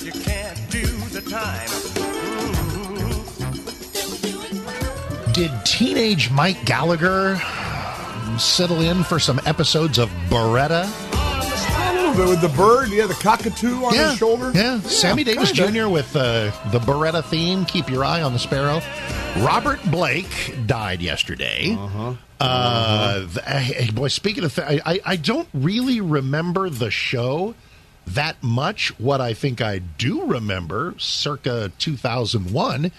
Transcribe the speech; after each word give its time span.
You 0.00 0.10
can't 0.10 0.70
do 0.70 0.86
the 1.10 1.20
time. 1.20 1.68
Did 5.34 5.50
teenage 5.66 6.30
Mike 6.30 6.64
Gallagher 6.64 7.36
settle 8.38 8.80
in 8.80 9.04
for 9.04 9.18
some 9.20 9.38
episodes 9.44 9.98
of 9.98 10.08
Baretta? 10.30 10.88
A 11.12 11.92
little 11.94 12.14
bit 12.14 12.28
with 12.30 12.40
the 12.40 12.48
bird. 12.56 12.88
Yeah, 12.88 13.06
the 13.06 13.14
cockatoo 13.14 13.84
on 13.84 13.94
his 13.94 14.16
shoulder. 14.16 14.50
Yeah, 14.54 14.80
Sammy 14.80 15.24
Davis 15.24 15.52
kinda. 15.52 15.80
Jr. 15.82 15.88
with 15.88 16.16
uh, 16.16 16.50
the 16.72 16.78
Baretta 16.80 17.22
theme. 17.22 17.66
Keep 17.66 17.90
your 17.90 18.02
eye 18.02 18.22
on 18.22 18.32
the 18.32 18.38
sparrow. 18.38 18.80
Robert 19.44 19.78
Blake 19.90 20.54
died 20.66 21.02
yesterday. 21.02 21.76
Uh-huh. 21.78 22.14
Uh, 22.40 23.26
th- 23.26 23.44
hey, 23.46 23.90
boy, 23.90 24.08
speaking 24.08 24.42
of, 24.44 24.54
th- 24.54 24.66
I, 24.66 24.92
I, 24.94 25.00
I 25.04 25.16
don't 25.16 25.48
really 25.54 26.00
remember 26.00 26.70
the 26.70 26.90
show 26.90 27.54
that 28.06 28.42
much. 28.42 28.98
What 28.98 29.20
I 29.20 29.34
think 29.34 29.60
I 29.60 29.78
do 29.78 30.24
remember, 30.24 30.94
circa 30.98 31.70
2001, 31.78 32.90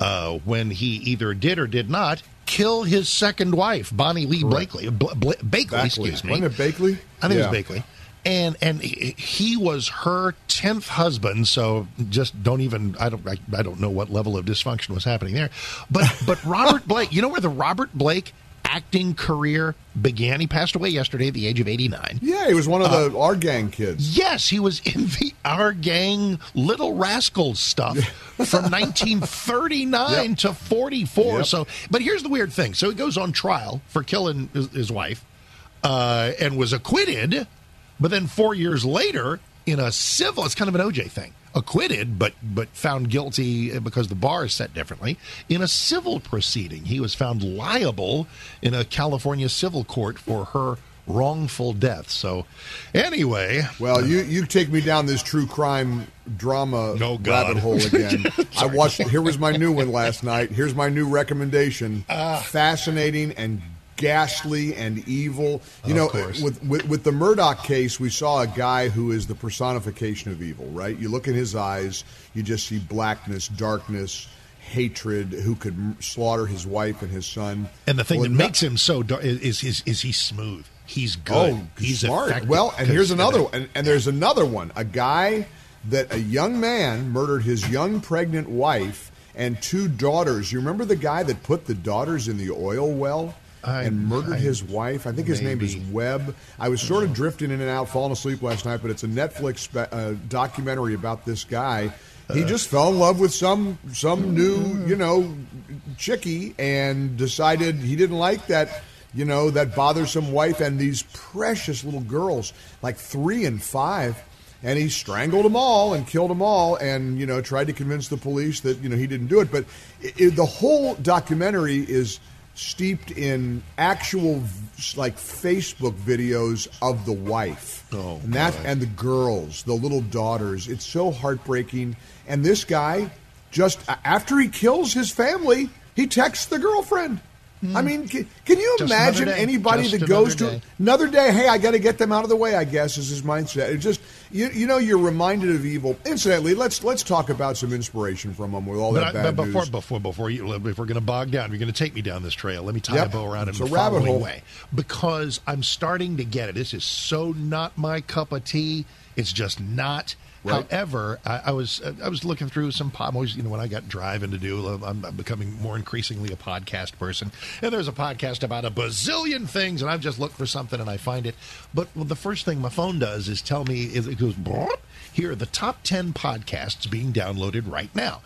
uh, 0.00 0.38
when 0.44 0.70
he 0.70 0.86
either 0.96 1.34
did 1.34 1.58
or 1.58 1.66
did 1.66 1.90
not 1.90 2.22
kill 2.46 2.84
his 2.84 3.08
second 3.08 3.54
wife, 3.54 3.90
Bonnie 3.94 4.26
Lee 4.26 4.42
Blakely, 4.42 4.88
Bl- 4.88 5.14
Bl- 5.16 5.30
Bakley, 5.32 5.66
Bakley. 5.66 5.84
excuse 5.86 6.24
me. 6.24 6.40
Wasn't 6.40 6.46
it 6.46 6.52
Bakley? 6.74 6.98
I 7.22 7.28
think 7.28 7.38
Yeah. 7.40 7.46
it 7.46 7.50
was 7.50 7.64
Bakley. 7.64 7.84
And 8.24 8.56
and 8.60 8.82
he 8.82 9.14
he 9.16 9.56
was 9.56 9.88
her 9.88 10.34
tenth 10.48 10.88
husband, 10.88 11.46
so 11.48 11.86
just 12.10 12.42
don't 12.42 12.60
even 12.60 12.96
I 12.98 13.08
don't 13.10 13.26
I, 13.26 13.36
I 13.56 13.62
don't 13.62 13.80
know 13.80 13.90
what 13.90 14.10
level 14.10 14.36
of 14.36 14.44
dysfunction 14.44 14.90
was 14.90 15.04
happening 15.04 15.34
there, 15.34 15.50
but 15.90 16.04
but 16.26 16.44
Robert 16.46 16.86
Blake, 16.86 17.12
you 17.12 17.22
know 17.22 17.28
where 17.28 17.40
the 17.40 17.48
Robert 17.48 17.94
Blake 17.94 18.34
acting 18.78 19.14
career 19.14 19.74
began? 20.00 20.40
He 20.40 20.46
passed 20.46 20.76
away 20.76 20.88
yesterday 20.90 21.28
at 21.28 21.34
the 21.34 21.46
age 21.46 21.58
of 21.60 21.66
eighty 21.68 21.88
nine. 21.88 22.18
Yeah, 22.22 22.46
he 22.48 22.54
was 22.54 22.68
one 22.68 22.80
of 22.82 22.90
the 22.90 23.18
our 23.18 23.34
gang 23.34 23.70
kids. 23.70 24.16
Yes, 24.16 24.48
he 24.48 24.60
was 24.60 24.80
in 24.80 25.06
the 25.06 25.34
Our 25.44 25.72
Gang 25.72 26.38
Little 26.54 26.94
Rascals 26.94 27.58
stuff 27.58 27.96
from 27.98 28.70
1939 28.70 30.28
Yep. 30.30 30.38
to 30.38 30.54
44. 30.54 31.38
Yep. 31.38 31.46
So, 31.46 31.66
but 31.90 32.02
here's 32.02 32.22
the 32.22 32.28
weird 32.28 32.52
thing. 32.52 32.74
So 32.74 32.88
he 32.90 32.94
goes 32.94 33.16
on 33.16 33.32
trial 33.32 33.80
for 33.88 34.02
killing 34.02 34.48
his, 34.52 34.68
his 34.72 34.92
wife 34.92 35.24
uh, 35.82 36.32
and 36.40 36.56
was 36.56 36.72
acquitted, 36.72 37.46
but 37.98 38.10
then 38.10 38.26
four 38.26 38.54
years 38.54 38.84
later 38.84 39.40
in 39.66 39.80
a 39.80 39.90
civil, 39.92 40.44
it's 40.44 40.54
kind 40.54 40.68
of 40.68 40.74
an 40.74 40.80
OJ 40.80 41.10
thing. 41.10 41.32
Acquitted, 41.54 42.18
but 42.18 42.34
but 42.42 42.68
found 42.68 43.10
guilty 43.10 43.78
because 43.78 44.08
the 44.08 44.14
bar 44.14 44.44
is 44.44 44.52
set 44.54 44.74
differently. 44.74 45.18
In 45.48 45.62
a 45.62 45.68
civil 45.68 46.20
proceeding, 46.20 46.84
he 46.84 47.00
was 47.00 47.14
found 47.14 47.42
liable 47.42 48.26
in 48.62 48.74
a 48.74 48.84
California 48.84 49.48
civil 49.48 49.82
court 49.84 50.18
for 50.18 50.44
her 50.46 50.76
wrongful 51.06 51.72
death. 51.72 52.10
So, 52.10 52.44
anyway, 52.94 53.62
Well, 53.80 54.06
you 54.06 54.18
you 54.20 54.44
take 54.44 54.68
me 54.68 54.82
down 54.82 55.06
this 55.06 55.22
true 55.22 55.46
crime 55.46 56.06
drama 56.36 56.94
No, 56.96 57.16
God. 57.16 57.46
rabbit 57.48 57.62
hole 57.62 57.76
again. 57.86 58.26
I 58.58 58.66
watched. 58.66 58.98
Here 59.08 59.22
was 59.22 59.38
my 59.38 59.52
new 59.52 59.72
one 59.72 59.90
last 59.90 60.22
night. 60.22 60.50
Here's 60.50 60.74
my 60.74 60.90
new 60.90 61.08
recommendation. 61.08 62.04
Ah. 62.10 62.42
Fascinating 62.44 63.32
and 63.32 63.62
ghastly 63.98 64.74
and 64.74 65.06
evil. 65.06 65.60
You 65.84 65.92
know, 65.92 66.10
with, 66.14 66.64
with 66.64 66.88
with 66.88 67.04
the 67.04 67.10
Murdaugh 67.10 67.62
case, 67.62 68.00
we 68.00 68.08
saw 68.08 68.40
a 68.40 68.46
guy 68.46 68.88
who 68.88 69.12
is 69.12 69.26
the 69.26 69.34
personification 69.34 70.32
of 70.32 70.42
evil. 70.42 70.66
Right? 70.66 70.96
You 70.96 71.10
look 71.10 71.28
in 71.28 71.34
his 71.34 71.54
eyes, 71.54 72.04
you 72.32 72.42
just 72.42 72.66
see 72.66 72.78
blackness, 72.78 73.48
darkness. 73.48 74.28
Hatred, 74.70 75.32
who 75.32 75.54
could 75.54 75.96
slaughter 76.04 76.44
his 76.44 76.66
wife 76.66 77.00
and 77.00 77.10
his 77.10 77.24
son, 77.24 77.70
And 77.86 77.98
the 77.98 78.04
thing 78.04 78.20
Well, 78.20 78.28
that 78.28 78.36
makes 78.36 78.62
him 78.62 78.76
so 78.76 79.02
dar- 79.02 79.20
is 79.20 79.64
is 79.64 79.82
is 79.86 80.02
he 80.02 80.12
smooth? 80.12 80.66
He's 80.84 81.16
oh, 81.16 81.20
good. 81.24 81.54
Oh, 81.54 81.66
he's 81.78 82.00
smart. 82.00 82.28
effective. 82.28 82.50
Well, 82.50 82.74
and 82.78 82.86
here's 82.86 83.10
another 83.10 83.44
one. 83.44 83.54
And, 83.54 83.68
and 83.74 83.86
there's 83.86 84.06
another 84.06 84.44
one. 84.44 84.72
A 84.76 84.84
guy 84.84 85.46
that 85.88 86.12
a 86.12 86.20
young 86.20 86.60
man 86.60 87.10
murdered 87.10 87.44
his 87.44 87.68
young 87.70 88.02
pregnant 88.02 88.48
wife 88.48 89.10
and 89.34 89.60
two 89.62 89.88
daughters. 89.88 90.52
You 90.52 90.58
remember 90.58 90.84
the 90.84 90.96
guy 90.96 91.22
that 91.22 91.42
put 91.42 91.64
the 91.66 91.74
daughters 91.74 92.28
in 92.28 92.36
the 92.36 92.50
oil 92.50 92.92
well? 92.92 93.34
I- 93.64 93.82
and 93.84 94.06
murdered 94.08 94.34
I- 94.34 94.38
his 94.38 94.62
wife. 94.62 95.06
I 95.06 95.12
think 95.12 95.26
his 95.28 95.40
name 95.42 95.60
is 95.60 95.74
maybe. 95.76 95.90
Webb. 95.90 96.34
I 96.58 96.68
was 96.68 96.80
sort 96.80 97.04
of 97.04 97.12
drifting 97.12 97.50
in 97.50 97.60
and 97.60 97.70
out, 97.70 97.88
falling 97.88 98.12
asleep 98.12 98.42
last 98.42 98.64
night, 98.64 98.80
but 98.82 98.90
it's 98.90 99.02
a 99.04 99.08
Netflix 99.08 99.58
spe- 99.60 99.92
uh, 99.92 100.12
documentary 100.28 100.94
about 100.94 101.24
this 101.24 101.44
guy. 101.44 101.92
He 102.34 102.44
just 102.44 102.68
fell 102.68 102.90
in 102.90 102.98
love 102.98 103.20
with 103.20 103.32
some 103.32 103.78
some 103.94 104.34
new, 104.34 104.84
you 104.86 104.96
know, 104.96 105.34
chickie 105.96 106.54
and 106.58 107.16
decided 107.16 107.76
he 107.76 107.96
didn't 107.96 108.18
like 108.18 108.48
that, 108.48 108.82
you 109.14 109.24
know, 109.24 109.50
that 109.50 109.74
bothersome 109.74 110.30
wife 110.32 110.60
and 110.60 110.78
these 110.78 111.02
precious 111.14 111.84
little 111.84 112.00
girls, 112.02 112.52
like 112.82 112.96
three 112.98 113.44
and 113.46 113.62
five. 113.62 114.16
And 114.62 114.76
he 114.76 114.88
strangled 114.88 115.44
them 115.44 115.54
all 115.54 115.94
and 115.94 116.04
killed 116.04 116.30
them 116.30 116.42
all, 116.42 116.74
and 116.76 117.18
you 117.20 117.26
know 117.26 117.40
tried 117.40 117.68
to 117.68 117.72
convince 117.72 118.08
the 118.08 118.16
police 118.16 118.58
that 118.60 118.78
you 118.82 118.88
know 118.88 118.96
he 118.96 119.06
didn't 119.06 119.28
do 119.28 119.38
it. 119.40 119.52
But 119.52 119.64
it, 120.02 120.14
it- 120.20 120.36
the 120.36 120.44
whole 120.44 120.96
documentary 120.96 121.78
is 121.78 122.18
steeped 122.58 123.12
in 123.12 123.62
actual 123.76 124.42
like 124.96 125.16
Facebook 125.16 125.94
videos 125.94 126.68
of 126.82 127.06
the 127.06 127.12
wife. 127.12 127.86
Oh, 127.92 128.20
and 128.24 128.34
that 128.34 128.54
and 128.64 128.80
the 128.80 128.86
girls, 128.86 129.62
the 129.62 129.74
little 129.74 130.00
daughters. 130.00 130.68
It's 130.68 130.84
so 130.84 131.10
heartbreaking. 131.10 131.96
And 132.26 132.44
this 132.44 132.64
guy 132.64 133.10
just 133.50 133.80
after 134.04 134.38
he 134.38 134.48
kills 134.48 134.92
his 134.92 135.10
family, 135.10 135.70
he 135.94 136.06
texts 136.06 136.46
the 136.46 136.58
girlfriend. 136.58 137.20
I 137.74 137.82
mean, 137.82 138.06
can, 138.06 138.28
can 138.44 138.58
you. 138.58 138.76
Just 138.78 138.92
imagine 138.92 139.28
anybody 139.28 139.82
Just 139.82 140.00
that 140.00 140.08
goes 140.08 140.36
to 140.36 140.62
another 140.78 141.08
day? 141.08 141.32
Hey, 141.32 141.48
I 141.48 141.58
got 141.58 141.72
to 141.72 141.80
get 141.80 141.98
them 141.98 142.12
out 142.12 142.22
of 142.22 142.28
the 142.28 142.36
way. 142.36 142.54
I 142.54 142.62
guess 142.62 142.98
is 142.98 143.08
his 143.08 143.22
mindset. 143.22 143.70
It 143.70 143.78
just 143.78 144.00
you, 144.30 144.48
you 144.48 144.66
know 144.66 144.78
you're 144.78 144.98
reminded 144.98 145.54
of 145.54 145.64
evil. 145.64 145.96
Incidentally, 146.06 146.54
let's 146.54 146.82
let's 146.84 147.02
talk 147.02 147.30
about 147.30 147.56
some 147.56 147.72
inspiration 147.72 148.34
from 148.34 148.52
him 148.52 148.66
with 148.66 148.78
all 148.78 148.92
But, 148.92 149.00
that 149.00 149.08
I, 149.08 149.12
bad 149.22 149.36
but 149.36 149.44
before 149.46 149.62
news. 149.62 149.70
before 149.70 150.00
before 150.00 150.30
you 150.30 150.52
if 150.54 150.62
we're 150.78 150.84
going 150.86 150.94
to 150.94 151.00
bog 151.00 151.30
down, 151.30 151.50
you're 151.50 151.58
going 151.58 151.72
to 151.72 151.78
take 151.78 151.94
me 151.94 152.02
down 152.02 152.22
this 152.22 152.34
trail. 152.34 152.62
Let 152.62 152.74
me 152.74 152.80
tie 152.80 152.96
Yep. 152.96 153.06
a 153.06 153.10
bow 153.10 153.24
around 153.24 153.48
it 153.48 153.50
It's 153.52 153.60
in 153.60 153.66
a 153.66 153.68
the 153.70 153.76
following 153.76 154.06
hole. 154.06 154.20
way 154.20 154.42
because 154.74 155.40
I'm 155.46 155.62
starting 155.62 156.16
to 156.18 156.24
get 156.24 156.48
it. 156.48 156.54
This 156.54 156.74
is 156.74 156.84
so 156.84 157.32
not 157.32 157.76
my 157.78 158.00
cup 158.00 158.32
of 158.32 158.44
tea. 158.44 158.84
It's 159.18 159.32
just 159.32 159.60
not. 159.60 160.14
Right. 160.44 160.70
However, 160.70 161.18
I, 161.26 161.40
I 161.46 161.50
was 161.50 161.80
uh, 161.80 161.92
I 162.02 162.08
was 162.08 162.24
looking 162.24 162.48
through 162.48 162.70
some. 162.70 162.92
pod- 162.92 163.14
always 163.16 163.36
you 163.36 163.42
know 163.42 163.50
when 163.50 163.58
I 163.60 163.66
got 163.66 163.88
driving 163.88 164.30
to 164.30 164.38
do, 164.38 164.64
I'm, 164.68 165.04
I'm 165.04 165.16
becoming 165.16 165.60
more 165.60 165.74
increasingly 165.74 166.32
a 166.32 166.36
podcast 166.36 166.96
person. 167.00 167.32
And 167.60 167.72
there's 167.72 167.88
a 167.88 167.92
podcast 167.92 168.44
about 168.44 168.64
a 168.64 168.70
bazillion 168.70 169.48
things, 169.48 169.82
and 169.82 169.90
I've 169.90 170.00
just 170.00 170.20
looked 170.20 170.36
for 170.36 170.46
something 170.46 170.80
and 170.80 170.88
I 170.88 170.96
find 170.96 171.26
it. 171.26 171.34
But 171.74 171.88
well, 171.96 172.04
the 172.04 172.14
first 172.14 172.44
thing 172.44 172.60
my 172.60 172.68
phone 172.68 173.00
does 173.00 173.28
is 173.28 173.42
tell 173.42 173.64
me 173.64 173.86
is 173.86 174.06
it 174.06 174.18
goes. 174.18 174.36
Here 175.12 175.32
are 175.32 175.34
the 175.34 175.46
top 175.46 175.82
ten 175.82 176.12
podcasts 176.12 176.88
being 176.88 177.12
downloaded 177.12 177.70
right 177.70 177.92
now. 177.94 178.22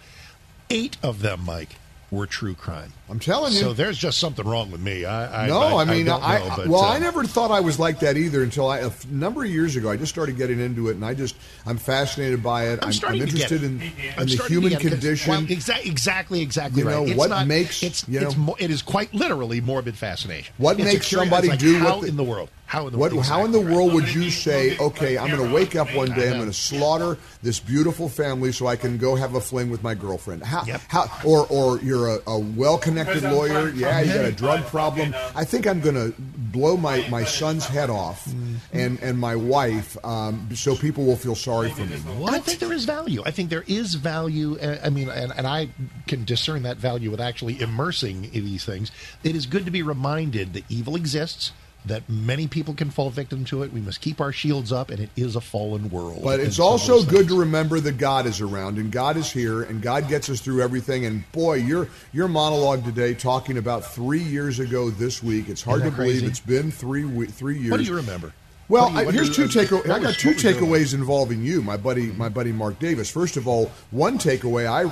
Eight 0.69 0.98
of 1.02 1.22
them, 1.22 1.44
Mike, 1.47 1.76
were 2.12 2.27
true 2.27 2.55
crime. 2.55 2.93
I'm 3.09 3.19
telling 3.19 3.53
you. 3.55 3.59
So 3.61 3.73
there's 3.73 3.97
just 3.99 4.19
something 4.19 4.47
wrong 4.47 4.71
with 4.71 4.81
me. 4.83 5.05
I, 5.06 5.45
I 5.45 5.49
no, 5.49 5.78
I, 5.78 5.84
mean, 5.87 6.05
don't 6.06 6.23
I, 6.23 6.39
know, 6.39 6.53
but, 6.56 6.69
well, 6.69 6.83
uh, 6.83 6.93
I 6.95 6.99
never 6.99 7.25
thought 7.25 7.50
I 7.50 7.61
was 7.61 7.78
like 7.78 8.00
that 8.00 8.17
either 8.19 8.43
until 8.43 8.69
I, 8.69 8.78
a 8.81 8.91
number 9.11 9.43
of 9.45 9.50
years 9.50 9.77
ago. 9.77 9.91
I 9.91 9.97
just 9.97 10.12
started 10.12 10.37
getting 10.37 10.61
into 10.61 10.89
it, 10.89 10.93
and 10.97 11.05
I 11.05 11.15
just 11.15 11.34
I'm 11.67 11.78
fascinated 11.78 12.43
by 12.43 12.69
it. 12.69 12.81
I'm 12.83 12.91
I'm, 13.05 13.15
I'm 13.15 13.23
interested 13.23 13.62
it. 13.62 13.67
in, 13.67 13.81
I'm 14.19 14.29
in 14.29 14.37
the 14.37 14.44
human 14.47 14.70
get 14.70 14.81
it 14.81 14.82
'cause- 14.82 14.91
condition. 14.93 15.31
Well, 15.31 15.43
exa- 15.43 15.85
exactly, 15.87 16.43
exactly 16.43 16.82
You 16.82 16.88
right. 16.88 16.94
know, 16.97 17.05
It's 17.06 17.17
what 17.17 17.31
not- 17.31 17.47
makes- 17.47 17.82
it's 17.82 18.06
you 18.06 18.20
know- 18.20 18.26
it's 18.29 18.37
mo- 18.37 18.56
it 18.58 18.70
is 18.70 18.82
quite 18.82 19.12
literally 19.15 19.61
morbid 19.62 19.97
fascination. 19.97 20.53
What 20.58 20.79
It's 20.79 20.85
makes 20.85 21.08
curi- 21.08 21.19
somebody 21.20 21.49
like, 21.49 21.58
do 21.58 21.79
how 21.79 21.94
what 21.97 22.03
the- 22.03 22.08
in 22.08 22.17
the 22.17 22.25
world? 22.25 22.50
How 22.72 22.86
in 22.86 22.92
the 22.94 22.98
What, 22.98 23.12
world? 23.12 23.26
how 23.26 23.44
in 23.44 23.52
the 23.52 23.58
Exactly 23.58 23.76
world 23.76 23.92
would 23.92 24.14
you 24.14 24.30
say, 24.30 24.78
okay, 24.78 25.19
I'm 25.19 25.28
going 25.30 25.46
to 25.46 25.54
wake 25.54 25.76
up 25.76 25.94
one 25.94 26.10
day, 26.12 26.30
I'm 26.30 26.38
going 26.38 26.46
to 26.50 26.54
slaughter 26.56 27.19
this 27.42 27.60
beautiful 27.60 28.08
family 28.08 28.50
so 28.50 28.66
I 28.66 28.76
can 28.76 28.96
go 28.96 29.14
have 29.14 29.34
a 29.34 29.42
fling 29.42 29.69
with 29.69 29.82
my 29.82 29.94
girlfriend? 29.94 30.42
How, 30.42 30.64
Yep. 30.64 30.80
how, 30.88 31.04
or, 31.22 31.46
or 31.50 31.78
you're 31.80 32.08
a, 32.16 32.20
a 32.26 32.38
well-connected 32.38 33.24
lawyer, 33.24 33.69
yeah, 33.70 34.00
you 34.00 34.14
got 34.14 34.24
a 34.24 34.32
drug 34.32 34.64
problem. 34.69 35.14
I 35.36 35.44
think 35.44 35.66
I'm 35.66 35.80
going 35.82 35.96
to 35.96 36.14
blow 36.19 36.78
my, 36.78 37.06
my 37.10 37.24
son's 37.24 37.66
head 37.66 37.90
off 37.90 38.24
Mm-hmm. 38.24 38.54
and, 38.72 39.02
and 39.02 39.19
my 39.19 39.36
wife 39.36 39.96
um, 40.04 40.48
so 40.54 40.74
people 40.74 41.04
will 41.04 41.16
feel 41.16 41.34
sorry 41.34 41.70
for 41.70 41.82
me. 41.84 41.96
I 42.26 42.38
think 42.38 42.58
there 42.58 42.72
is 42.72 42.86
value. 42.86 43.22
I 43.26 43.32
think 43.32 43.50
there 43.50 43.64
is 43.66 43.96
value. 43.96 44.56
uh, 44.58 44.78
I 44.82 44.88
mean, 44.88 45.10
and, 45.10 45.30
and 45.36 45.46
I 45.46 45.69
can 46.06 46.24
discern 46.24 46.62
that 46.62 46.78
value 46.78 47.10
with 47.10 47.20
actually 47.20 47.60
immersing 47.60 48.24
in 48.32 48.44
these 48.46 48.64
things. 48.64 48.90
It 49.24 49.36
is 49.36 49.44
good 49.44 49.66
to 49.66 49.70
be 49.70 49.82
reminded 49.82 50.54
that 50.54 50.64
evil 50.70 50.96
exists. 50.96 51.52
That 51.87 52.08
many 52.08 52.46
people 52.46 52.75
can 52.75 52.90
fall 52.90 53.11
victim 53.11 53.44
to 53.46 53.62
it. 53.62 53.73
We 53.73 53.81
must 53.81 54.00
keep 54.00 54.20
our 54.20 54.32
shields 54.32 54.70
up, 54.73 54.90
and 54.90 55.00
it 55.00 55.11
is 55.17 55.34
a 55.37 55.40
fallen 55.40 55.90
world. 55.90 56.20
But 56.23 56.38
it's 56.40 56.58
also 56.61 57.02
good 57.02 57.29
to 57.29 57.38
remember 57.40 57.81
that 57.81 57.99
God 57.99 58.26
is 58.26 58.40
around 58.40 58.79
and 58.79 58.93
God 58.93 59.17
is 59.17 59.31
here 59.32 59.62
and 59.62 59.82
God 59.82 60.08
gets 60.08 60.31
us 60.31 60.40
through 60.40 60.62
everything. 60.62 61.05
And 61.06 61.31
boy, 61.32 61.55
your 61.55 61.88
your 62.12 62.29
monologue 62.29 62.84
today 62.84 63.14
talking 63.14 63.58
about 63.58 63.84
three 63.84 64.23
years 64.23 64.61
ago 64.61 64.90
this 64.90 65.23
week. 65.23 65.49
It's 65.49 65.62
hard 65.62 65.81
to 65.81 65.87
Isn't 65.88 65.96
believe 65.99 66.23
it's 66.25 66.40
been 66.40 66.70
three 66.70 67.05
we- 67.05 67.26
three 67.26 67.58
years. 67.58 67.70
What 67.73 67.79
do 67.79 67.84
you 67.84 67.96
remember? 67.96 68.32
Well, 68.69 68.90
you- 68.93 68.99
I, 68.99 69.11
here's 69.11 69.34
two 69.34 69.46
takeaways. 69.46 69.90
I 69.90 69.99
got 69.99 70.14
two 70.14 70.29
what 70.29 70.37
was 70.37 70.44
your- 70.44 70.52
takeaways 70.55 70.94
involving 70.94 71.43
you, 71.44 71.62
my 71.62 71.76
buddy, 71.76 72.06
my 72.12 72.29
buddy 72.29 72.52
Mark 72.52 72.79
Davis. 72.79 73.11
First 73.11 73.37
of 73.37 73.49
all, 73.49 73.70
one 73.90 74.19
takeaway 74.19 74.67
I 74.70 74.88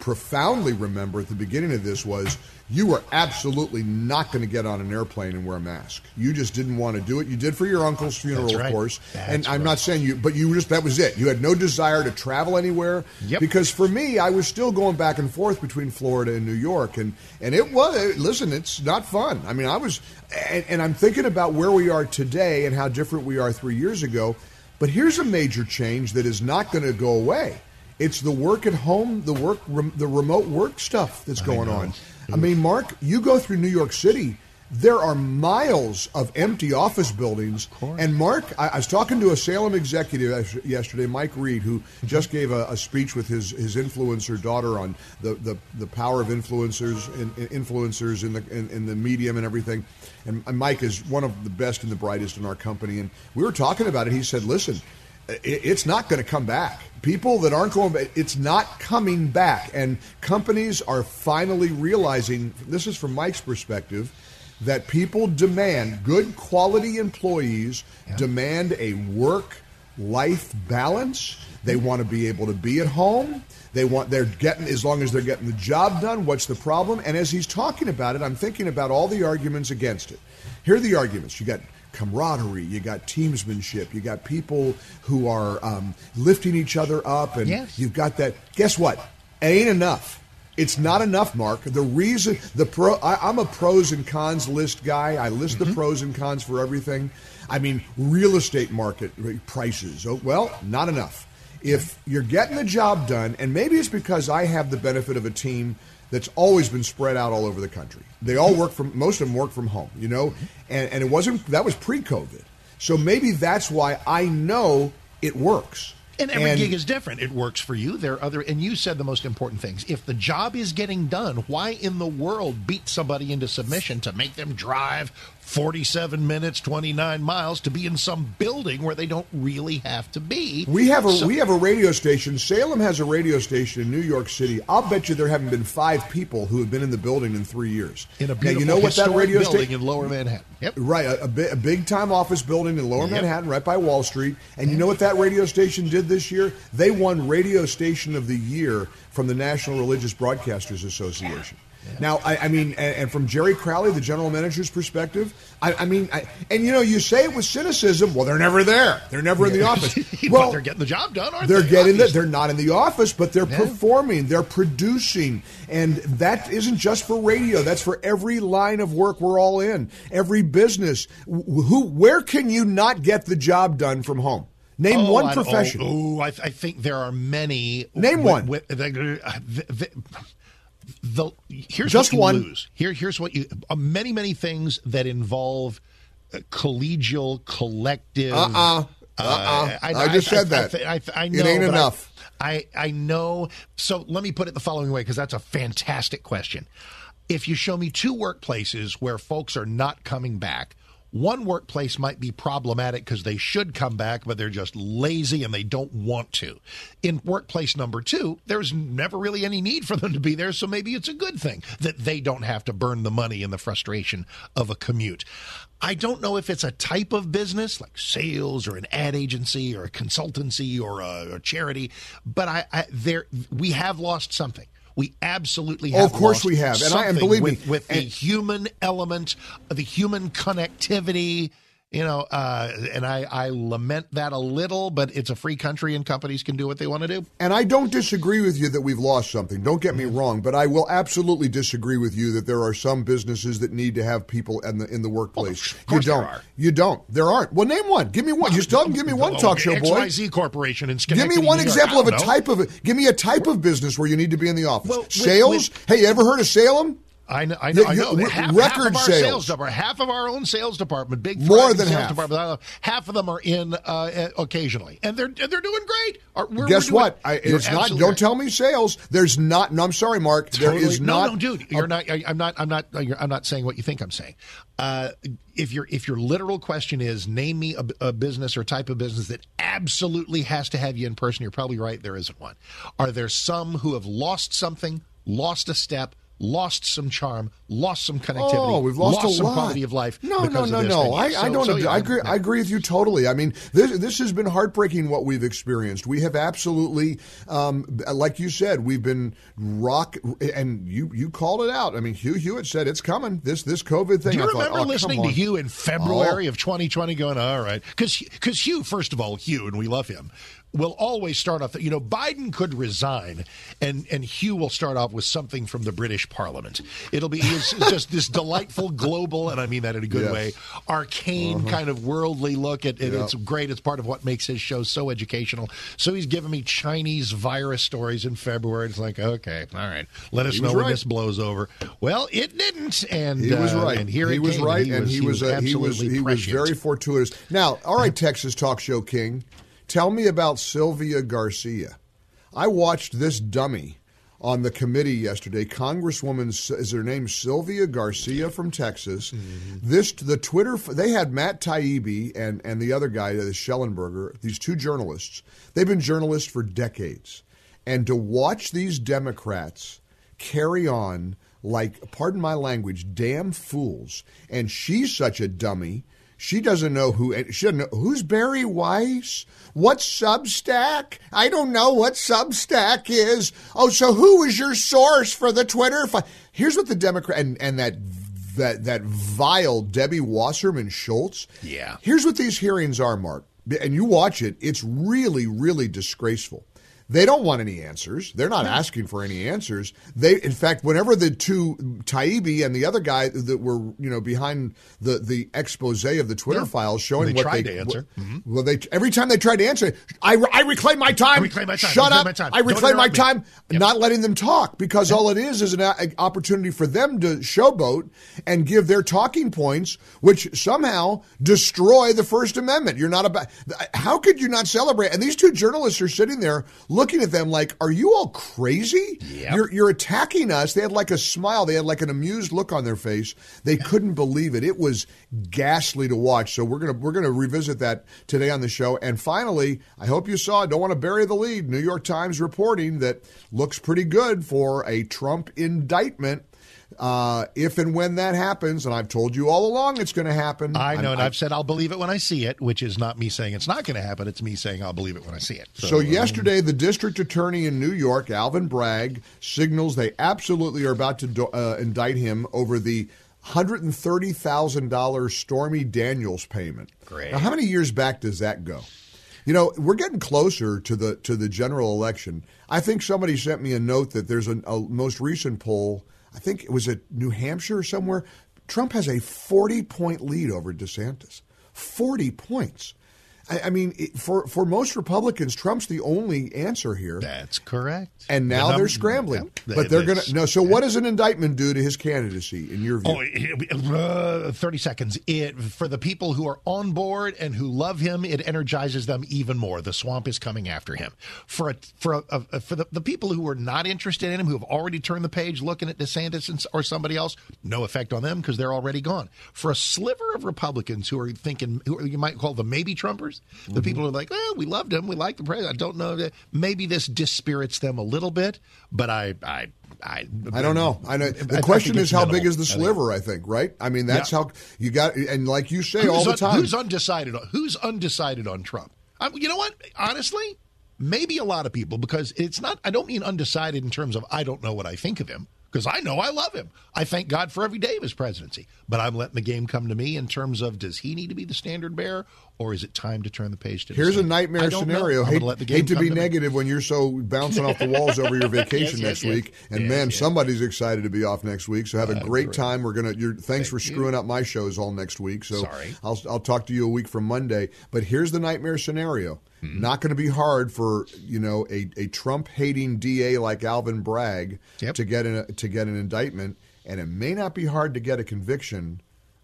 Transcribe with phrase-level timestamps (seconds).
[0.00, 2.38] profoundly remember at the beginning of this was
[2.72, 6.02] you were absolutely not going to get on an airplane and wear a mask.
[6.16, 7.26] You just didn't want to do it.
[7.26, 9.64] You did for your uncle's funeral, That's of course, That's and I'm right.
[9.64, 11.18] not saying you, but you just that was it.
[11.18, 13.40] You had no desire to travel anywhere Yep.
[13.40, 16.96] because for me, I was still going back and forth between Florida and New York,
[16.96, 19.42] and and it was listen, it's not fun.
[19.46, 20.00] I mean, I was,
[20.48, 23.74] and, and I'm thinking about where we are today and how different we are three
[23.76, 24.36] years ago.
[24.78, 27.60] But here's a major change that is not going to go away.
[27.98, 29.58] It's the work at home, the work,
[29.96, 31.92] the remote work stuff that's going on.
[32.32, 34.36] I mean, Mark, you go through New York City.
[34.72, 37.66] There are miles of empty office buildings.
[37.82, 41.82] Of And Mark, I, I was talking to a Salem executive yesterday, Mike Reed, who
[42.04, 42.38] just mm-hmm.
[42.38, 46.28] gave a, a speech with his, his influencer daughter on the, the, the power of
[46.28, 49.84] influencers and and influencers in the in, in the medium and everything.
[50.24, 53.00] And, and Mike is one of the best and the brightest in our company.
[53.00, 54.12] And we were talking about it.
[54.12, 54.80] He said, "Listen,
[55.42, 56.80] it's not going to come back.
[57.02, 59.70] People that aren't going back, it's not coming back.
[59.74, 64.12] And companies are finally realizing this is from Mike's perspective
[64.60, 67.82] that people demand good quality employees
[68.16, 69.56] demand a work
[69.96, 71.38] life balance.
[71.64, 71.86] They mm-hmm.
[71.86, 73.44] want to be able to be at home.
[73.72, 76.26] They want they're getting as long as they're getting the job done.
[76.26, 77.00] What's the problem?
[77.04, 80.18] And as he's talking about it, I'm thinking about all the arguments against it.
[80.64, 81.38] Here are the arguments.
[81.40, 81.60] You got
[81.92, 82.64] camaraderie.
[82.64, 83.92] You got teamsmanship.
[83.94, 87.78] You got people who are um, lifting each other up, and Yes.
[87.78, 88.34] you've got that.
[88.56, 88.98] Guess what?
[89.42, 90.22] It ain't enough.
[90.56, 91.62] It's not enough, Mark.
[91.62, 95.14] The reason the pro, I, I'm a pros and cons list guy.
[95.14, 97.10] I list the pros and cons for everything.
[97.48, 99.12] I mean, real estate market
[99.46, 100.06] prices.
[100.06, 101.26] Oh, well, not enough.
[101.62, 105.24] If you're getting the job done, and maybe it's because I have the benefit of
[105.24, 105.76] a team
[106.10, 108.02] that's always been spread out all over the country.
[108.22, 110.34] They all work from most of them work from home, you know,
[110.68, 112.42] and, and it wasn't that was pre-COVID.
[112.78, 114.92] So maybe that's why I know
[115.22, 115.94] it works.
[116.18, 117.20] And every gig is different.
[117.20, 117.96] It works for you.
[117.96, 119.84] There are other, and you said the most important things.
[119.88, 124.12] If the job is getting done, why in the world beat somebody into submission to
[124.12, 125.12] make them drive
[125.50, 130.20] 47 minutes, 29 miles to be in some building where they don't really have to
[130.20, 130.64] be?
[130.68, 132.38] We have a So- we have a radio station.
[132.38, 134.60] Salem has a radio station in New York City.
[134.68, 137.44] I'll bet you there haven't been five people who have been in the building in
[137.44, 138.06] three years.
[138.20, 140.44] in a now, beautiful you know what that radio building station in Lower Manhattan.
[140.60, 140.74] Yep.
[140.76, 143.10] Right, a, a, a big time office building in Lower Yep.
[143.10, 144.36] Manhattan, right by Wall Street.
[144.56, 146.52] And you know what that radio station did this year?
[146.72, 151.56] They won Radio Station of the Year from the National Religious Broadcasters Association.
[151.98, 155.84] Now, I, I mean, and, and from Jerry Crowley, the general manager's perspective, I, I
[155.84, 158.14] mean, I, and you know, you say it with cynicism.
[158.14, 159.02] Well, they're never there.
[159.10, 159.94] They're never in the office.
[160.30, 161.70] But Well, they're getting the job done, aren't they're they?
[161.70, 162.12] getting that.
[162.12, 163.58] They're not in the office, but they're Yeah.
[163.58, 164.26] performing.
[164.26, 167.62] They're producing, and that isn't just for radio.
[167.62, 169.90] That's for every line of work we're all in.
[170.10, 171.06] Every business.
[171.26, 171.86] Who?
[171.86, 174.46] Where can you not get the job done from home?
[174.78, 175.80] Name Oh, one profession.
[175.82, 177.86] Oh, oh, I, I think there are many.
[177.94, 178.46] Name with- one.
[178.46, 179.88] with- uh, the, the,
[181.02, 182.36] the- here's Just what you one.
[182.42, 182.68] lose.
[182.74, 183.46] Here, here's what you.
[183.68, 185.80] Uh, many, many things that involve
[186.32, 188.32] uh, collegial, collective.
[188.34, 188.84] Uh-uh.
[189.18, 189.78] Uh-uh.
[189.82, 190.74] I just said that.
[190.74, 192.12] I, I, I It ain't I- enough.
[192.40, 193.48] I, I know.
[193.76, 196.66] So let me put it the following way because that's a fantastic question.
[197.28, 200.74] If you show me two workplaces where folks are not coming back,
[201.10, 205.52] one workplace might be problematic because they should come back, but they're just lazy and
[205.52, 206.60] they don't want to.
[207.02, 210.66] In workplace number two, there's never really any need for them to be there, so
[210.66, 213.58] maybe it's a good thing that they don't have to burn the money and the
[213.58, 215.24] frustration of a commute.
[215.82, 219.74] I don't know if it's a type of business like sales or an ad agency
[219.74, 221.90] or a consultancy or a, a charity,
[222.24, 224.66] but I, I there we have lost something.
[225.00, 226.02] We absolutely have.
[226.02, 226.82] Oh, of course we have.
[226.82, 229.34] And I- and believe me, with, with the human element,
[229.70, 231.52] the human connectivity.
[231.92, 235.96] You know, uh, and I, I lament that a little, but it's a free country
[235.96, 237.26] and companies can do what they want to do.
[237.40, 239.60] And I don't disagree with you that we've lost something.
[239.64, 243.02] Don't get me wrong, but I will absolutely disagree with you that there are some
[243.02, 245.72] businesses that need to have people in the in the workplace.
[245.72, 246.20] of course you don't.
[246.22, 246.42] there are.
[246.56, 247.02] You don't.
[247.12, 247.52] There aren't.
[247.54, 248.10] Well, name one.
[248.10, 248.52] Give me one.
[248.52, 250.02] You still give me one talk show boy.
[250.02, 252.18] XYZ Corporation in Give me one example of a know.
[252.18, 254.66] type of give me a type of business where you need to be in the
[254.66, 254.90] office.
[254.90, 255.70] Well, with- Sales.
[255.70, 257.00] with- hey, you ever heard of Salem?
[257.30, 257.56] I know.
[257.62, 257.84] I know.
[257.86, 258.16] I know.
[258.16, 259.20] half, half record of our sales.
[259.20, 262.08] sales department, half of our own sales department, big More than sales half.
[262.10, 262.40] department.
[262.40, 266.18] uh, Half of them are in uh, occasionally, and they're they're doing great.
[266.50, 267.20] We're- Guess we're doing- what?
[267.24, 267.88] I, it's not.
[267.90, 268.18] Don't right.
[268.18, 268.98] tell me sales.
[269.10, 269.72] There's not.
[269.72, 270.50] No, I'm sorry, Mark.
[270.50, 271.30] There Totally- is no, not.
[271.32, 271.70] no, dude.
[271.70, 272.10] You're not.
[272.10, 272.54] I, I'm not.
[272.58, 272.86] I'm not.
[272.92, 274.34] You're, I'm not saying what you think I'm saying.
[274.78, 275.10] Uh,
[275.54, 278.98] if your if your literal question is name me a, a business or type of
[278.98, 282.02] business that absolutely has to have you in person, you're probably right.
[282.02, 282.56] There isn't one.
[282.98, 286.14] Are there some who have lost something, lost a step?
[286.42, 288.54] Lost some charm, lost some connectivity.
[288.54, 289.52] Oh, we've lost, a some lot.
[289.52, 290.18] quality of life.
[290.22, 291.12] No, no, no, no.
[291.12, 291.66] I, I don't.
[291.66, 292.16] so, agree- yeah, I agree.
[292.24, 292.30] yeah.
[292.30, 293.28] I agree with you totally.
[293.28, 296.06] I mean, this this has been heartbreaking what we've experienced.
[296.06, 300.16] We have absolutely, um, like you said, we've been rock,
[300.54, 301.94] and you you called it out.
[301.94, 303.40] I mean, Hugh Hewitt said it's coming.
[303.44, 304.32] This this COVID thing.
[304.32, 305.28] Do you I thought, remember oh, listening to.
[305.28, 306.48] Hugh in February Oh.
[306.48, 307.82] of 2020 going, all right?
[307.90, 310.30] because Because Hugh, first of all, Hugh, and we love him,
[310.72, 313.44] will always start off, you know, Biden could resign
[313.80, 316.80] and, and Hugh will start off with something from the British Parliament.
[317.12, 320.32] It'll be it's just this delightful global, and I mean that in a good Yes.
[320.32, 320.52] way,
[320.88, 323.00] arcane kind of worldly look at.
[323.00, 323.24] Yeah.
[323.24, 323.70] It's great.
[323.70, 325.68] It's part of what makes his show so educational.
[325.96, 328.86] So he's giving me Chinese virus stories in February.
[328.88, 330.90] It's like, okay, all right, let us He know when right.
[330.90, 331.68] this blows over.
[332.00, 333.98] Well, it didn't, and He was uh, right.
[333.98, 336.20] And here he was came, right, and and he was, uh, he was absolutely he
[336.20, 337.32] was very fortuitous.
[337.50, 339.42] Now, all right, Texas talk show king,
[339.90, 341.98] tell me about Sylvia Garcia.
[342.54, 343.98] I watched this dummy
[344.40, 345.64] on the committee yesterday.
[345.64, 349.32] Congresswoman is her name Sylvia Garcia from Texas.
[349.32, 349.78] Mm-hmm.
[349.82, 354.40] This the Twitter they had Matt Taibbi and and the other guy, the Shellenberger.
[354.40, 355.42] These two journalists.
[355.74, 357.42] They've been journalists for decades,
[357.84, 360.00] and to watch these Democrats
[360.38, 364.24] carry on like, pardon my language, damn fools.
[364.48, 366.04] And she's such a dummy.
[366.42, 367.34] She doesn't know who.
[367.52, 369.44] She doesn't know who's Bari Weiss.
[369.74, 371.18] What Substack?
[371.30, 373.52] I don't know what Substack is.
[373.76, 376.06] Oh, so who is your source for the Twitter?
[376.06, 376.22] Fi-?
[376.50, 377.96] Here's what the Democrat and, and that
[378.56, 381.46] that that vile Debbie Wasserman Schultz.
[381.62, 381.98] Yeah.
[382.00, 383.44] Here's what these hearings are, Mark.
[383.78, 384.56] And you watch it.
[384.62, 386.64] It's really, really disgraceful.
[387.10, 388.32] They don't want any answers.
[388.34, 389.92] They're not asking for any answers.
[390.14, 391.74] They, in fact, whenever the two
[392.04, 396.36] Taibbi and the other guy that were, you know, behind the the expose of the
[396.36, 396.66] Twitter Yeah.
[396.66, 398.06] files showing They what tried they to answer.
[398.16, 398.54] Mm-hmm.
[398.54, 401.40] Well, they every time they tried to answer, I, I reclaim my time.
[401.40, 401.90] I reclaim my time.
[401.90, 402.24] Shut I up.
[402.26, 402.50] my time.
[402.54, 403.14] I reclaim my me.
[403.14, 403.44] time.
[403.70, 403.80] Yep.
[403.80, 407.38] Not letting them talk because all it is is an a- opportunity for them to
[407.38, 408.08] showboat
[408.46, 412.98] and give their talking points, which somehow destroy the First Amendment.
[412.98, 413.48] You're not about.
[413.94, 415.12] How could you not celebrate?
[415.12, 419.18] And these two journalists are sitting there looking at them like, "Are you all crazy?
[419.20, 419.54] Yep.
[419.54, 421.66] You're you're attacking us." They had like a smile.
[421.66, 423.34] They had like an amused look on their face.
[423.64, 424.64] They couldn't believe it.
[424.64, 425.06] It was
[425.50, 426.54] ghastly to watch.
[426.54, 428.98] So we're gonna we're gonna revisit that today on the show.
[428.98, 430.66] And finally, I hope you saw.
[430.66, 431.68] Don't want to bury the lead.
[431.68, 436.44] New York Times reporting that looks pretty good for a Trump indictment.
[436.98, 440.32] Uh, if and when that happens, and I've told you all along it's going to
[440.34, 440.76] happen.
[440.76, 442.98] I know, I'm- and I've said I'll believe it when I see it, which is
[442.98, 444.26] not me saying it's not going to happen.
[444.28, 445.68] It's me saying I'll believe it when I see it.
[445.74, 450.92] So, um, yesterday, the district attorney in New York, Alvin Bragg, signals they absolutely are
[450.92, 453.08] about to do, uh, indict him over the
[453.42, 456.90] hundred and thirty thousand dollars Stormy Daniels payment.
[457.06, 457.32] Great.
[457.32, 458.80] Now, how many years back does that go?
[459.46, 462.44] You know, we're getting closer to the to the general election.
[462.68, 466.04] I think somebody sent me a note that there's a, a most recent poll.
[466.34, 468.24] I think it was at New Hampshire or somewhere.
[468.68, 471.42] Trump has a 40 point lead over DeSantis.
[471.72, 472.94] 40 points.
[473.50, 477.20] I, I mean, it, for for most Republicans, Trump's the only answer here.
[477.20, 478.26] that's correct.
[478.28, 480.46] And now The num- they're scrambling, but they're going to no.
[480.46, 483.12] So, what does an indictment do to his candidacy, in your view?
[483.12, 485.18] Oh, it- uh, 30 seconds.
[485.26, 489.24] It for the people who are on board and who love him, it energizes them
[489.28, 489.82] even more.
[489.82, 491.12] The swamp is coming after him.
[491.46, 494.46] For a, for a, a- for the, the people who are not interested in him,
[494.46, 498.12] who have already turned the page looking at DeSantis and, or somebody else, no effect
[498.12, 499.28] on them because they're already gone.
[499.52, 503.39] For a sliver of Republicans who are thinking, who you might call the maybe Trumpers,
[503.62, 503.74] Mm-hmm.
[503.74, 505.74] the people are like, well, we loved him, we like the president.
[505.74, 508.58] I don't know that maybe this dispirits them a little bit,
[508.90, 509.66] but I I
[510.02, 511.00] I, I don't know.
[511.06, 511.30] I know.
[511.30, 512.40] The think question is how minimal.
[512.40, 513.12] big is the I sliver?
[513.12, 513.72] I think right.
[513.80, 514.38] I mean, that's Yeah.
[514.38, 515.14] how you got.
[515.16, 517.34] And like you say all who's the un- time, who's undecided?
[517.34, 518.92] On, who's undecided on Trump?
[519.20, 519.74] i you know what?
[519.98, 520.56] Honestly,
[520.98, 522.78] maybe a lot of people because it's not.
[522.84, 525.48] I don't mean undecided in terms of I don't know what I think of him
[525.70, 526.70] because I know I love him.
[526.94, 528.66] I thank God for every day of his presidency.
[528.88, 531.34] But I'm letting the game come to me in terms of does he need to
[531.34, 532.26] be the standard bearer
[532.60, 533.94] or is it time to turn the page to?
[533.94, 535.24] Here's a nightmare scenario.
[535.24, 536.14] Hate, gonna let the game hate to be me.
[536.14, 539.54] negative when you're so bouncing off the walls over your vacation Yes, next yes, week.
[539.70, 539.78] yes.
[539.80, 541.86] And man, somebody's excited to be off next week.
[541.86, 542.54] So have a Uh, great great.
[542.56, 542.82] time.
[542.82, 543.14] We're gonna.
[543.16, 543.80] You're, thanks for you.
[543.80, 545.42] screwing up my shows all next week.
[545.44, 545.94] So Sorry.
[546.04, 547.70] I'll I'll talk to you a week from Monday.
[547.90, 549.40] But here's the nightmare scenario.
[549.62, 549.80] Hmm.
[549.80, 554.00] Not going to be hard for you know a, a Trump hating DA like Alvin
[554.02, 554.94] Bragg Yep.
[554.96, 556.58] to get an to get an indictment.
[556.86, 559.00] and it may not be hard to get a conviction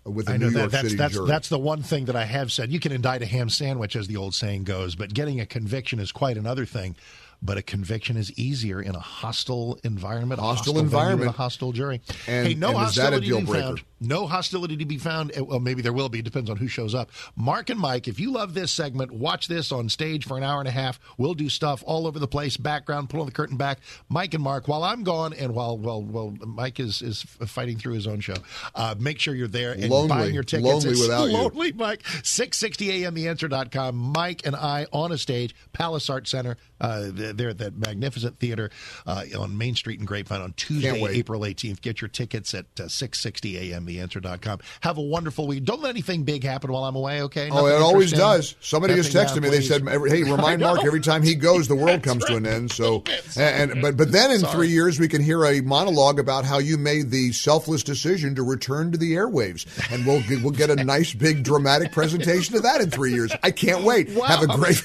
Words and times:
with 0.06 0.28
a 0.28 0.32
I 0.32 0.36
know 0.36 0.46
New 0.46 0.52
that 0.52 0.58
York 0.60 0.72
that's 0.72 0.84
City 0.84 0.96
that's 0.96 1.14
jury. 1.14 1.26
that's 1.28 1.48
the 1.48 1.58
one 1.58 1.82
thing 1.82 2.04
that 2.06 2.16
I 2.16 2.24
have 2.24 2.50
said. 2.52 2.70
You 2.72 2.80
can 2.80 2.92
indict 2.92 3.22
a 3.22 3.26
ham 3.26 3.48
sandwich, 3.50 3.96
as 3.96 4.06
the 4.08 4.16
old 4.16 4.34
saying 4.34 4.64
goes, 4.64 4.94
but 4.94 5.12
getting 5.12 5.40
a 5.40 5.46
conviction 5.46 5.98
is 5.98 6.12
quite 6.12 6.36
another 6.36 6.64
thing. 6.64 6.96
But 7.42 7.58
a 7.58 7.62
conviction 7.62 8.16
is 8.16 8.32
easier 8.38 8.80
in 8.80 8.94
a 8.94 8.98
hostile 8.98 9.78
environment, 9.84 10.40
a 10.40 10.42
Hostile 10.42 10.78
environment. 10.78 11.28
a 11.28 11.32
hostile 11.32 11.70
jury. 11.72 12.00
And- 12.26 12.46
hey, 12.46 12.54
no 12.54 12.68
and 12.78 12.88
is 12.88 12.94
that 12.94 13.12
a 13.12 13.16
hostility 13.16 13.26
deal 13.26 13.40
breaker? 13.42 13.62
found. 13.66 13.82
No 14.00 14.26
hostility 14.26 14.76
to 14.76 14.84
be 14.84 14.98
found. 14.98 15.32
Eh, 15.34 15.40
Well, 15.40 15.60
maybe 15.60 15.80
there 15.82 15.92
will 15.92 16.08
be. 16.08 16.20
Depends 16.22 16.50
on 16.50 16.56
who 16.58 16.68
shows 16.68 16.94
up. 16.94 17.10
Mark 17.34 17.70
and 17.70 17.80
Mike, 17.80 18.08
if 18.08 18.20
you 18.20 18.30
love 18.30 18.52
this 18.54 18.70
segment, 18.70 19.10
watch 19.10 19.48
this 19.48 19.72
on 19.72 19.88
stage 19.88 20.26
for 20.26 20.36
an 20.36 20.42
hour 20.42 20.58
and 20.60 20.68
a 20.68 20.72
half. 20.72 21.00
We'll 21.16 21.34
do 21.34 21.48
stuff 21.48 21.82
all 21.86 22.06
over 22.06 22.18
the 22.18 22.28
place, 22.28 22.56
background, 22.58 23.08
pulling 23.08 23.26
the 23.26 23.32
curtain 23.32 23.56
back. 23.56 23.78
Mike 24.08 24.34
and 24.34 24.42
Mark, 24.42 24.68
while 24.68 24.84
I'm 24.84 25.02
gone, 25.02 25.32
and 25.32 25.54
while 25.54 25.78
while 25.78 26.02
while 26.02 26.34
Mike 26.44 26.78
is 26.78 27.00
is 27.00 27.22
fighting 27.22 27.78
through 27.78 27.94
his 27.94 28.06
own 28.06 28.20
show, 28.20 28.34
uh, 28.74 28.94
make 28.98 29.18
sure 29.18 29.34
you're 29.34 29.48
there 29.48 29.72
and 29.72 29.88
Lonely. 29.88 30.08
buying 30.08 30.34
your 30.34 30.42
tickets. 30.42 30.66
Lonely 30.66 30.90
It's 30.90 31.00
without 31.00 31.24
you. 31.28 31.32
lonely, 31.32 31.72
Mike. 31.72 32.02
660 32.22 33.04
AM, 33.04 33.14
theanswer.com. 33.14 33.96
Mike 33.96 34.42
and 34.44 34.54
I 34.54 34.86
on 34.92 35.10
a 35.12 35.18
stage, 35.18 35.54
Palace 35.72 36.10
Art 36.10 36.28
Center. 36.28 36.56
Uh, 36.78 37.08
they're 37.10 37.48
at 37.50 37.58
that 37.58 37.76
magnificent 37.78 38.38
theater 38.38 38.70
uh, 39.06 39.24
on 39.38 39.56
Main 39.56 39.74
Street 39.74 39.98
in 39.98 40.04
Grapevine 40.04 40.42
on 40.42 40.52
Tuesday. 40.52 41.02
April 41.06 41.40
18th. 41.40 41.80
Get 41.80 42.02
your 42.02 42.08
tickets 42.08 42.52
at 42.52 42.66
uh, 42.78 42.88
660 42.88 43.72
AM, 43.72 43.85
theanswer.com. 43.86 44.60
Have 44.80 44.98
a 44.98 45.02
wonderful 45.02 45.46
week. 45.46 45.64
Don't 45.64 45.80
let 45.80 45.90
anything 45.90 46.24
big 46.24 46.44
happen 46.44 46.72
while 46.72 46.84
I'm 46.84 46.96
away, 46.96 47.22
okay? 47.22 47.48
Oh, 47.50 47.66
it 47.66 47.80
always 47.80 48.12
does. 48.12 48.54
Somebody 48.60 48.94
just 48.94 49.12
texted 49.12 49.42
me. 49.42 49.48
They 49.48 49.60
said, 49.60 49.82
"Hey, 49.82 50.22
remind 50.30 50.62
Mark 50.62 50.84
every 50.84 51.00
time 51.00 51.22
he 51.22 51.34
goes, 51.34 51.68
the 51.68 51.76
world 51.76 52.02
comes 52.02 52.24
to 52.26 52.36
an 52.36 52.46
end." 52.46 52.72
So, 52.72 52.98
That's 53.06 53.36
and, 53.36 53.80
but 53.80 53.96
but 53.96 54.12
then 54.12 54.30
in 54.30 54.40
Sorry. 54.40 54.52
three 54.52 54.68
years, 54.68 54.98
we 54.98 55.08
can 55.08 55.22
hear 55.22 55.44
a 55.44 55.60
monologue 55.60 56.18
about 56.18 56.44
how 56.44 56.58
you 56.58 56.76
made 56.78 57.10
the 57.10 57.32
selfless 57.32 57.82
decision 57.82 58.34
to 58.34 58.42
return 58.42 58.92
to 58.92 58.98
the 58.98 59.12
airwaves, 59.12 59.66
and 59.92 60.06
we'll 60.06 60.22
get, 60.22 60.42
we'll 60.42 60.52
get 60.52 60.70
a 60.70 60.76
nice 60.76 61.12
big 61.14 61.42
dramatic 61.42 61.92
presentation 61.92 62.56
of 62.56 62.62
that 62.62 62.80
in 62.80 62.90
three 62.90 63.12
years. 63.12 63.32
I 63.42 63.50
can't 63.50 63.82
wait. 63.82 64.10
Have 64.10 64.42
a 64.42 64.46
great. 64.46 64.82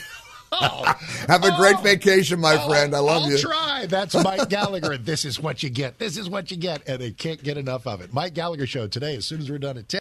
Have 1.28 1.44
a 1.44 1.56
great 1.56 1.78
oh. 1.78 1.82
vacation, 1.82 2.40
my 2.40 2.58
oh, 2.62 2.68
friend. 2.68 2.94
I 2.96 3.00
love 3.00 3.22
Oh, 3.22 3.26
I'll 3.26 3.32
you. 3.32 3.38
try. 3.38 3.86
That's 3.88 4.14
Mike 4.22 4.50
Gallagher. 4.50 4.98
this 4.98 5.24
is 5.26 5.40
what 5.40 5.64
you 5.64 5.70
get. 5.70 5.98
This 5.98 6.18
is 6.18 6.30
what 6.30 6.52
you 6.52 6.58
get. 6.58 6.88
And 6.88 7.00
they 7.02 7.12
can't 7.12 7.42
get 7.42 7.58
enough 7.58 7.88
of 7.88 8.02
it. 8.02 8.14
Mike 8.14 8.34
Gallagher 8.34 8.68
Show 8.68 8.88
today, 8.88 9.16
as 9.16 9.26
soon 9.26 9.40
as 9.40 9.50
we're 9.50 9.58
done 9.60 9.78
at 9.78 9.88
10. 9.88 10.01